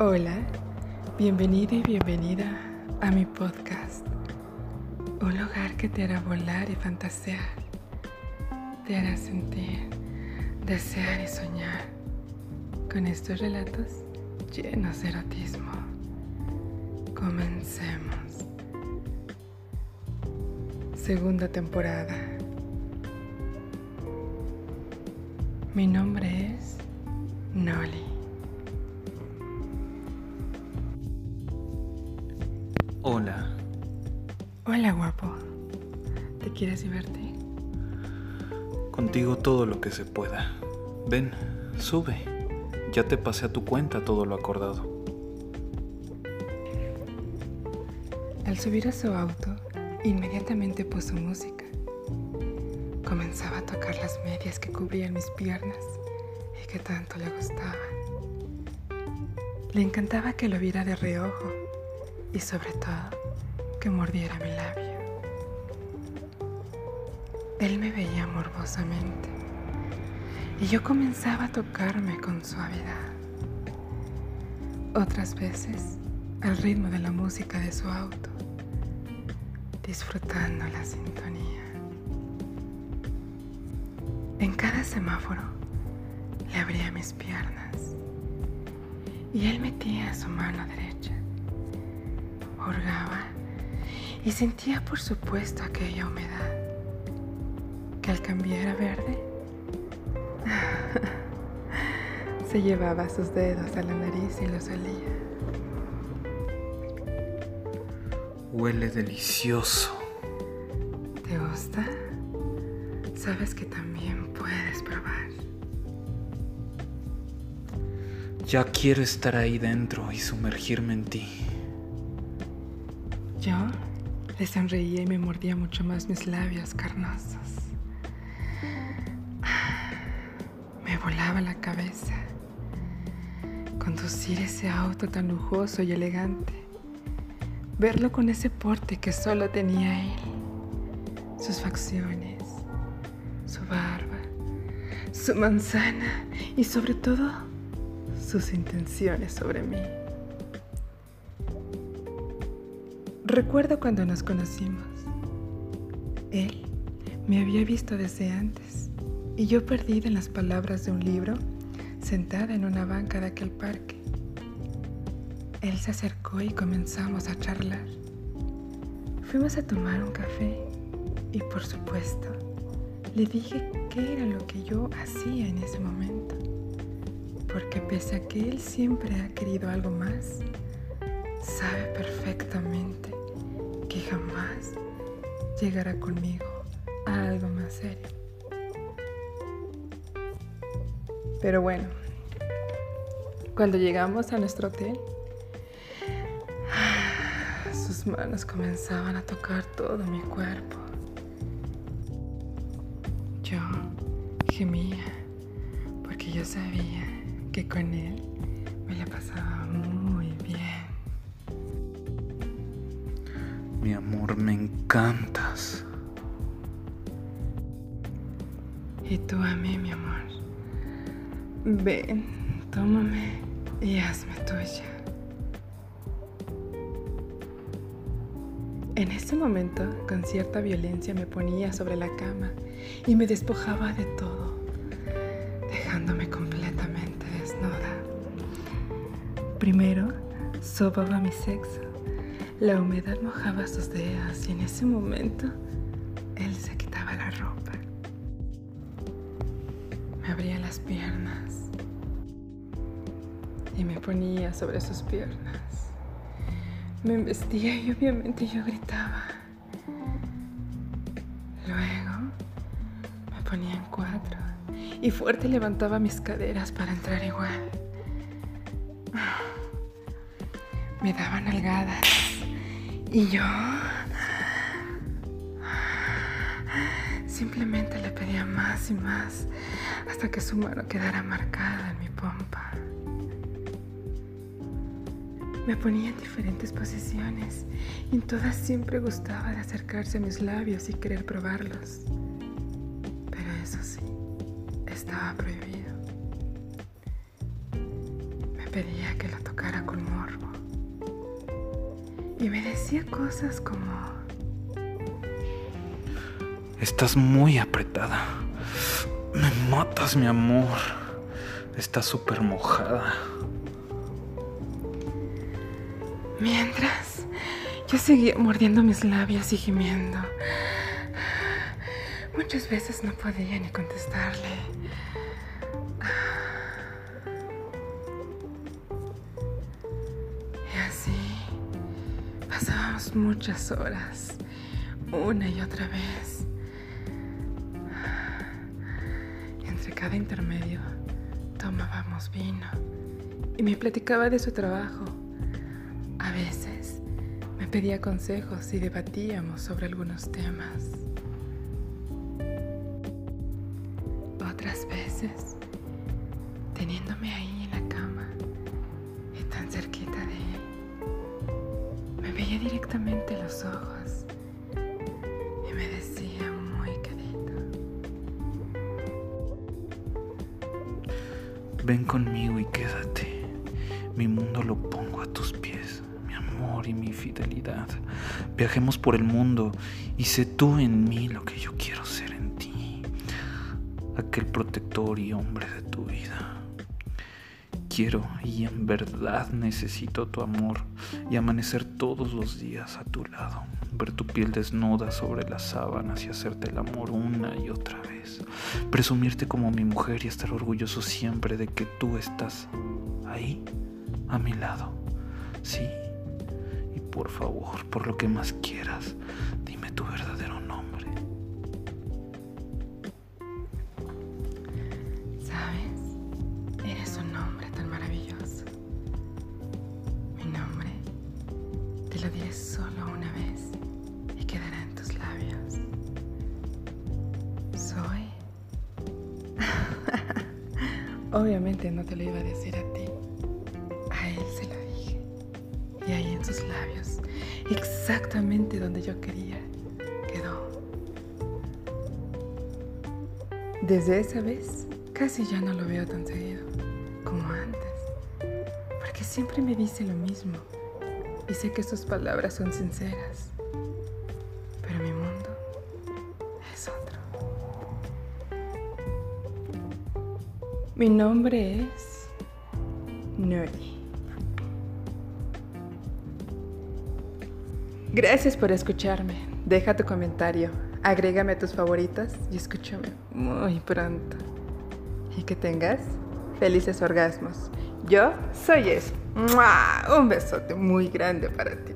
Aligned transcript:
Hola, 0.00 0.34
bienvenido 1.16 1.76
y 1.76 1.82
bienvenida 1.82 2.60
a 3.00 3.12
mi 3.12 3.24
podcast. 3.24 4.04
Un 5.22 5.38
lugar 5.38 5.76
que 5.76 5.88
te 5.88 6.02
hará 6.02 6.18
volar 6.18 6.68
y 6.68 6.74
fantasear. 6.74 7.38
Te 8.84 8.96
hará 8.96 9.16
sentir, 9.16 9.88
desear 10.66 11.20
y 11.20 11.28
soñar 11.28 11.84
con 12.92 13.06
estos 13.06 13.38
relatos 13.38 14.02
llenos 14.52 15.00
de 15.00 15.10
erotismo. 15.10 15.70
Comencemos. 17.14 18.48
Segunda 20.96 21.46
temporada. 21.46 22.16
Mi 25.72 25.86
nombre 25.86 26.56
es 26.56 26.78
Noli. 27.54 28.13
Hola. 33.06 33.50
Hola 34.64 34.92
guapo. 34.92 35.30
¿Te 36.42 36.50
quieres 36.54 36.84
divertir? 36.84 37.34
Contigo 38.92 39.36
todo 39.36 39.66
lo 39.66 39.78
que 39.78 39.90
se 39.90 40.06
pueda. 40.06 40.56
Ven, 41.06 41.32
sube. 41.78 42.16
Ya 42.94 43.06
te 43.06 43.18
pasé 43.18 43.44
a 43.44 43.52
tu 43.52 43.62
cuenta 43.62 44.02
todo 44.06 44.24
lo 44.24 44.34
acordado. 44.34 44.88
Al 48.46 48.58
subir 48.58 48.88
a 48.88 48.92
su 48.92 49.12
auto, 49.12 49.54
inmediatamente 50.02 50.86
puso 50.86 51.12
música. 51.12 51.66
Comenzaba 53.06 53.58
a 53.58 53.66
tocar 53.66 53.96
las 53.96 54.18
medias 54.24 54.58
que 54.58 54.72
cubrían 54.72 55.12
mis 55.12 55.28
piernas 55.36 55.76
y 56.62 56.66
que 56.72 56.78
tanto 56.78 57.18
le 57.18 57.28
gustaban. 57.28 57.76
Le 59.74 59.82
encantaba 59.82 60.32
que 60.32 60.48
lo 60.48 60.58
viera 60.58 60.86
de 60.86 60.96
reojo 60.96 61.63
y 62.34 62.40
sobre 62.40 62.72
todo 62.72 63.38
que 63.80 63.88
mordiera 63.88 64.34
mi 64.40 64.50
labio. 64.50 64.98
Él 67.60 67.78
me 67.78 67.92
veía 67.92 68.26
morbosamente 68.26 69.28
y 70.60 70.66
yo 70.66 70.82
comenzaba 70.82 71.44
a 71.44 71.52
tocarme 71.52 72.18
con 72.18 72.44
suavidad. 72.44 73.12
Otras 74.94 75.34
veces 75.36 75.96
al 76.40 76.56
ritmo 76.56 76.88
de 76.88 76.98
la 76.98 77.12
música 77.12 77.58
de 77.60 77.70
su 77.70 77.88
auto, 77.88 78.30
disfrutando 79.86 80.66
la 80.68 80.84
sintonía. 80.84 81.62
En 84.40 84.52
cada 84.54 84.82
semáforo 84.82 85.42
le 86.50 86.58
abría 86.58 86.90
mis 86.90 87.12
piernas 87.12 87.94
y 89.32 89.46
él 89.46 89.60
metía 89.60 90.12
su 90.14 90.28
mano 90.28 90.66
derecha 90.66 91.23
Y 94.24 94.32
sentía 94.32 94.82
por 94.82 94.98
supuesto 94.98 95.62
aquella 95.62 96.06
humedad 96.06 96.50
que 98.00 98.10
al 98.10 98.22
cambiar 98.22 98.68
a 98.68 98.74
verde 98.74 99.18
se 102.50 102.62
llevaba 102.62 103.06
sus 103.10 103.34
dedos 103.34 103.76
a 103.76 103.82
la 103.82 103.92
nariz 103.92 104.38
y 104.40 104.46
los 104.46 104.68
olía. 104.68 105.12
Huele 108.50 108.88
delicioso. 108.88 109.94
¿Te 111.28 111.38
gusta? 111.38 111.84
Sabes 113.14 113.54
que 113.54 113.66
también 113.66 114.32
puedes 114.32 114.82
probar. 114.82 115.28
Ya 118.46 118.64
quiero 118.64 119.02
estar 119.02 119.36
ahí 119.36 119.58
dentro 119.58 120.10
y 120.12 120.18
sumergirme 120.18 120.94
en 120.94 121.04
ti. 121.04 121.28
Yo 123.44 123.66
le 124.38 124.46
sonreía 124.46 125.02
y 125.02 125.06
me 125.06 125.18
mordía 125.18 125.54
mucho 125.54 125.84
más 125.84 126.08
mis 126.08 126.26
labios 126.26 126.72
carnosos. 126.72 127.36
Me 130.82 130.96
volaba 130.96 131.42
la 131.42 131.54
cabeza. 131.56 132.14
Conducir 133.78 134.40
ese 134.40 134.70
auto 134.70 135.10
tan 135.10 135.28
lujoso 135.28 135.82
y 135.82 135.92
elegante. 135.92 136.54
Verlo 137.78 138.10
con 138.12 138.30
ese 138.30 138.48
porte 138.48 138.96
que 138.96 139.12
solo 139.12 139.50
tenía 139.50 140.00
él. 140.00 140.20
Sus 141.38 141.60
facciones, 141.60 142.42
su 143.44 143.60
barba, 143.66 144.20
su 145.12 145.34
manzana 145.34 146.24
y 146.56 146.64
sobre 146.64 146.94
todo 146.94 147.30
sus 148.26 148.54
intenciones 148.54 149.34
sobre 149.34 149.62
mí. 149.62 149.82
Recuerdo 153.34 153.80
cuando 153.80 154.06
nos 154.06 154.22
conocimos. 154.22 154.86
Él 156.30 156.64
me 157.26 157.40
había 157.40 157.64
visto 157.64 157.96
desde 157.96 158.30
antes 158.30 158.90
y 159.36 159.48
yo 159.48 159.66
perdida 159.66 160.06
en 160.06 160.14
las 160.14 160.28
palabras 160.28 160.84
de 160.84 160.92
un 160.92 161.00
libro, 161.00 161.34
sentada 162.00 162.54
en 162.54 162.64
una 162.64 162.84
banca 162.84 163.18
de 163.18 163.26
aquel 163.26 163.50
parque. 163.50 164.00
Él 165.62 165.76
se 165.78 165.90
acercó 165.90 166.40
y 166.42 166.50
comenzamos 166.50 167.26
a 167.26 167.36
charlar. 167.36 167.84
Fuimos 169.24 169.56
a 169.56 169.66
tomar 169.66 170.04
un 170.04 170.12
café 170.12 170.56
y 171.32 171.40
por 171.40 171.64
supuesto 171.64 172.28
le 173.16 173.26
dije 173.26 173.68
qué 173.90 174.12
era 174.12 174.26
lo 174.26 174.46
que 174.46 174.62
yo 174.62 174.88
hacía 175.02 175.48
en 175.48 175.58
ese 175.58 175.80
momento. 175.80 176.36
Porque 177.52 177.80
pese 177.80 178.14
a 178.14 178.28
que 178.28 178.48
él 178.48 178.60
siempre 178.60 179.12
ha 179.20 179.28
querido 179.30 179.68
algo 179.68 179.90
más, 179.90 180.38
sabe 181.42 181.86
perfectamente 181.96 183.23
que 183.94 184.00
jamás 184.00 184.72
llegará 185.60 185.94
conmigo 186.00 186.44
a 187.06 187.28
algo 187.28 187.48
más 187.48 187.74
serio. 187.74 188.08
Pero 191.40 191.62
bueno, 191.62 191.84
cuando 193.54 193.78
llegamos 193.78 194.32
a 194.32 194.38
nuestro 194.38 194.66
hotel, 194.66 194.98
sus 197.72 198.04
manos 198.04 198.44
comenzaban 198.44 199.14
a 199.14 199.22
tocar 199.22 199.64
todo 199.76 199.98
mi 199.98 200.22
cuerpo. 200.22 200.76
Yo 203.44 203.60
gemía 204.50 205.04
porque 206.02 206.32
yo 206.32 206.44
sabía 206.44 207.06
que 207.52 207.68
con 207.68 207.94
él 207.94 208.33
Mi 213.84 213.92
amor, 213.92 214.34
me 214.38 214.54
encantas. 214.54 215.84
Y 219.06 219.18
tú 219.18 219.36
a 219.36 219.54
mí, 219.56 219.76
mi 219.76 219.90
amor. 219.90 220.22
Ven, 221.66 222.24
tómame 222.70 223.40
y 223.82 223.98
hazme 223.98 224.32
tuya. 224.46 224.86
En 228.94 229.12
ese 229.12 229.36
momento, 229.36 229.84
con 230.08 230.24
cierta 230.24 230.62
violencia, 230.62 231.12
me 231.12 231.26
ponía 231.26 231.70
sobre 231.70 231.96
la 231.96 232.08
cama 232.16 232.52
y 233.06 233.14
me 233.14 233.26
despojaba 233.26 233.92
de 233.92 234.06
todo, 234.16 234.60
dejándome 235.70 236.30
completamente 236.30 237.26
desnuda. 237.38 237.92
Primero, 239.58 240.08
sobaba 240.62 241.20
mi 241.20 241.30
sexo 241.30 241.93
la 242.60 242.80
humedad 242.80 243.16
mojaba 243.20 243.66
sus 243.66 243.90
dedos 243.90 244.48
y 244.48 244.52
en 244.52 244.60
ese 244.60 244.86
momento 244.86 245.46
él 246.36 246.54
se 246.54 246.76
quitaba 246.76 247.12
la 247.14 247.30
ropa. 247.32 247.72
Me 250.22 250.28
abría 250.28 250.58
las 250.60 250.78
piernas 250.78 251.70
y 253.76 253.84
me 253.84 253.98
ponía 254.00 254.52
sobre 254.54 254.80
sus 254.80 255.02
piernas. 255.02 255.60
Me 257.02 257.18
vestía 257.18 257.74
y 257.74 257.90
obviamente 257.90 258.46
yo 258.46 258.64
gritaba. 258.64 259.24
Luego 261.66 262.32
me 263.34 263.50
ponía 263.50 263.74
en 263.74 263.84
cuatro 263.90 264.38
y 265.02 265.10
fuerte 265.10 265.48
levantaba 265.48 265.98
mis 265.98 266.20
caderas 266.20 266.70
para 266.70 266.92
entrar 266.92 267.22
igual. 267.24 267.70
Me 271.02 271.12
daban 271.12 271.46
algadas 271.48 272.23
y 273.14 273.28
yo 273.28 273.44
simplemente 277.28 278.02
le 278.02 278.10
pedía 278.10 278.44
más 278.44 278.90
y 278.90 278.94
más 278.94 279.46
hasta 280.10 280.28
que 280.28 280.40
su 280.40 280.56
mano 280.56 280.84
quedara 280.88 281.22
marcada 281.22 281.92
en 281.92 281.98
mi 282.00 282.08
pompa. 282.08 282.72
Me 285.64 285.76
ponía 285.76 286.10
en 286.10 286.16
diferentes 286.18 286.72
posiciones 286.72 287.66
y 288.10 288.16
en 288.16 288.22
todas 288.22 288.56
siempre 288.56 288.98
gustaba 288.98 289.52
de 289.52 289.58
acercarse 289.58 290.18
a 290.18 290.20
mis 290.20 290.40
labios 290.40 290.88
y 290.88 290.94
querer 290.94 291.24
probarlos. 291.24 292.00
Pero 293.30 293.52
eso 293.62 293.78
sí, 293.80 294.02
estaba 294.88 295.34
prohibido. 295.34 295.94
Me 298.56 298.68
pedía 298.70 299.16
que 299.18 299.28
lo 299.28 299.38
tocara 299.38 299.86
con 299.86 300.02
morbo. 300.02 300.43
Y 302.44 302.50
me 302.50 302.60
decía 302.60 303.02
cosas 303.06 303.58
como... 303.58 303.86
Estás 306.78 307.16
muy 307.16 307.56
apretada. 307.56 308.22
Me 309.32 309.50
matas, 309.70 310.14
mi 310.14 310.26
amor. 310.26 310.76
Estás 311.74 312.04
súper 312.04 312.42
mojada. 312.42 313.14
Mientras, 316.38 317.24
yo 317.90 317.96
seguía 317.96 318.36
mordiendo 318.36 318.82
mis 318.82 319.04
labios 319.04 319.50
y 319.54 319.56
gimiendo. 319.56 320.18
Muchas 322.36 322.68
veces 322.68 323.02
no 323.04 323.14
podía 323.14 323.58
ni 323.58 323.70
contestarle. 323.70 324.58
Muchas 333.16 333.72
horas, 333.72 334.34
una 335.10 335.48
y 335.48 335.60
otra 335.60 335.88
vez. 335.88 336.46
Entre 339.66 339.92
cada 339.92 340.14
intermedio 340.14 340.78
tomábamos 341.58 342.30
vino 342.30 342.66
y 343.56 343.64
me 343.64 343.76
platicaba 343.76 344.30
de 344.30 344.38
su 344.38 344.52
trabajo. 344.52 345.04
A 346.20 346.30
veces 346.30 347.00
me 347.58 347.66
pedía 347.66 348.00
consejos 348.00 348.72
y 348.72 348.78
debatíamos 348.78 349.60
sobre 349.60 349.86
algunos 349.86 350.30
temas. 350.30 350.92
Otras 354.36 354.86
veces, 354.88 355.56
teniéndome 356.74 357.34
ahí 357.34 357.63
los 362.98 363.64
ojos 363.64 364.24
y 365.68 365.74
me 365.74 365.88
decía 365.88 366.48
muy 366.78 366.90
quedito. 367.02 367.52
Ven 371.82 372.04
conmigo 372.04 372.60
y 372.60 372.64
quédate. 372.66 373.46
Mi 374.14 374.28
mundo 374.28 374.62
lo 374.62 374.76
pongo 374.76 375.22
a 375.22 375.26
tus 375.26 375.52
pies, 375.52 376.04
mi 376.24 376.34
amor 376.34 376.86
y 376.86 376.94
mi 376.94 377.12
fidelidad. 377.12 377.88
Viajemos 378.56 378.96
por 378.96 379.16
el 379.16 379.24
mundo 379.24 379.72
y 380.16 380.24
sé 380.24 380.46
tú 380.46 380.78
en 380.78 381.08
mí 381.08 381.28
lo 381.28 381.44
que 381.44 381.58
yo 381.58 381.72
quiero 381.76 382.04
ser 382.04 382.30
en 382.30 382.54
ti. 382.54 383.02
Aquel 384.16 384.46
protector 384.46 385.18
y 385.18 385.32
hombre 385.32 385.66
de 385.68 385.82
tu 385.82 386.04
vida. 386.04 386.63
Quiero 387.94 388.26
y 388.42 388.64
en 388.64 388.86
verdad 388.86 389.50
necesito 389.50 390.26
tu 390.26 390.40
amor 390.40 390.80
y 391.30 391.36
amanecer 391.36 391.84
todos 391.84 392.34
los 392.34 392.58
días 392.58 392.96
a 392.96 393.04
tu 393.04 393.24
lado, 393.24 393.62
ver 393.92 394.10
tu 394.10 394.26
piel 394.26 394.50
desnuda 394.50 395.12
sobre 395.12 395.48
las 395.48 395.62
sábanas 395.62 396.24
y 396.24 396.28
hacerte 396.28 396.70
el 396.70 396.78
amor 396.78 397.12
una 397.12 397.56
y 397.56 397.70
otra 397.70 398.02
vez, 398.02 398.40
presumirte 398.90 399.46
como 399.46 399.70
mi 399.70 399.84
mujer 399.84 400.24
y 400.24 400.28
estar 400.28 400.52
orgulloso 400.52 401.02
siempre 401.02 401.56
de 401.56 401.68
que 401.68 401.86
tú 402.00 402.16
estás 402.16 402.66
ahí, 403.28 403.62
a 404.26 404.40
mi 404.40 404.54
lado. 404.54 404.92
Sí, 405.62 405.86
y 406.96 406.98
por 406.98 407.30
favor, 407.30 407.84
por 407.90 408.08
lo 408.08 408.16
que 408.16 408.26
más 408.26 408.54
quieras, 408.54 409.14
dime 409.64 409.92
tu 409.92 410.02
verdadero 410.02 410.54
nombre. 410.54 410.63
Una 423.12 423.30
vez 423.32 423.70
y 424.38 424.44
quedará 424.44 424.82
en 424.82 424.94
tus 424.94 425.14
labios. 425.14 425.74
Soy... 427.76 428.28
Obviamente 431.32 431.90
no 431.90 432.04
te 432.04 432.16
lo 432.16 432.22
iba 432.22 432.38
a 432.38 432.42
decir 432.42 432.76
a 432.76 432.92
ti. 432.92 433.04
A 434.10 434.28
él 434.28 434.42
se 434.56 434.64
lo 434.64 434.80
dije. 434.96 435.20
Y 436.06 436.12
ahí 436.12 436.34
en 436.34 436.44
sus 436.44 436.62
labios, 436.64 437.18
exactamente 437.70 438.78
donde 438.78 439.02
yo 439.02 439.20
quería, 439.20 439.58
quedó. 440.32 440.70
Desde 443.82 444.20
esa 444.20 444.40
vez, 444.40 444.86
casi 445.12 445.44
ya 445.44 445.60
no 445.60 445.72
lo 445.74 445.86
veo 445.86 446.06
tan 446.06 446.26
seguido 446.26 446.64
como 447.24 447.42
antes, 447.48 447.80
porque 449.00 449.24
siempre 449.24 449.60
me 449.62 449.74
dice 449.74 450.04
lo 450.04 450.14
mismo 450.14 450.58
y 451.48 451.54
sé 451.54 451.72
que 451.72 451.82
sus 451.82 452.00
palabras 452.02 452.54
son 452.54 452.72
sinceras, 452.72 453.50
pero 454.82 454.98
mi 455.00 455.12
mundo 455.12 455.50
es 456.72 456.88
otro. 456.88 457.18
Mi 460.94 461.08
nombre 461.08 461.82
es 461.82 462.28
Nuri. 463.36 463.94
Gracias 468.12 468.56
por 468.56 468.70
escucharme. 468.70 469.34
Deja 469.66 469.96
tu 469.96 470.04
comentario, 470.04 470.70
agrégame 471.02 471.52
a 471.52 471.58
tus 471.58 471.74
favoritas 471.74 472.34
y 472.52 472.56
escúchame 472.56 473.08
muy 473.32 473.80
pronto. 473.80 474.36
Y 475.36 475.42
que 475.42 475.56
tengas 475.56 476.00
felices 476.60 477.02
orgasmos. 477.02 477.72
Yo 478.06 478.32
soy 478.52 478.90
eso. 478.90 479.23
Un 479.36 480.28
besote 480.28 480.74
muy 480.74 481.08
grande 481.08 481.50
para 481.50 481.72
ti. 481.72 481.93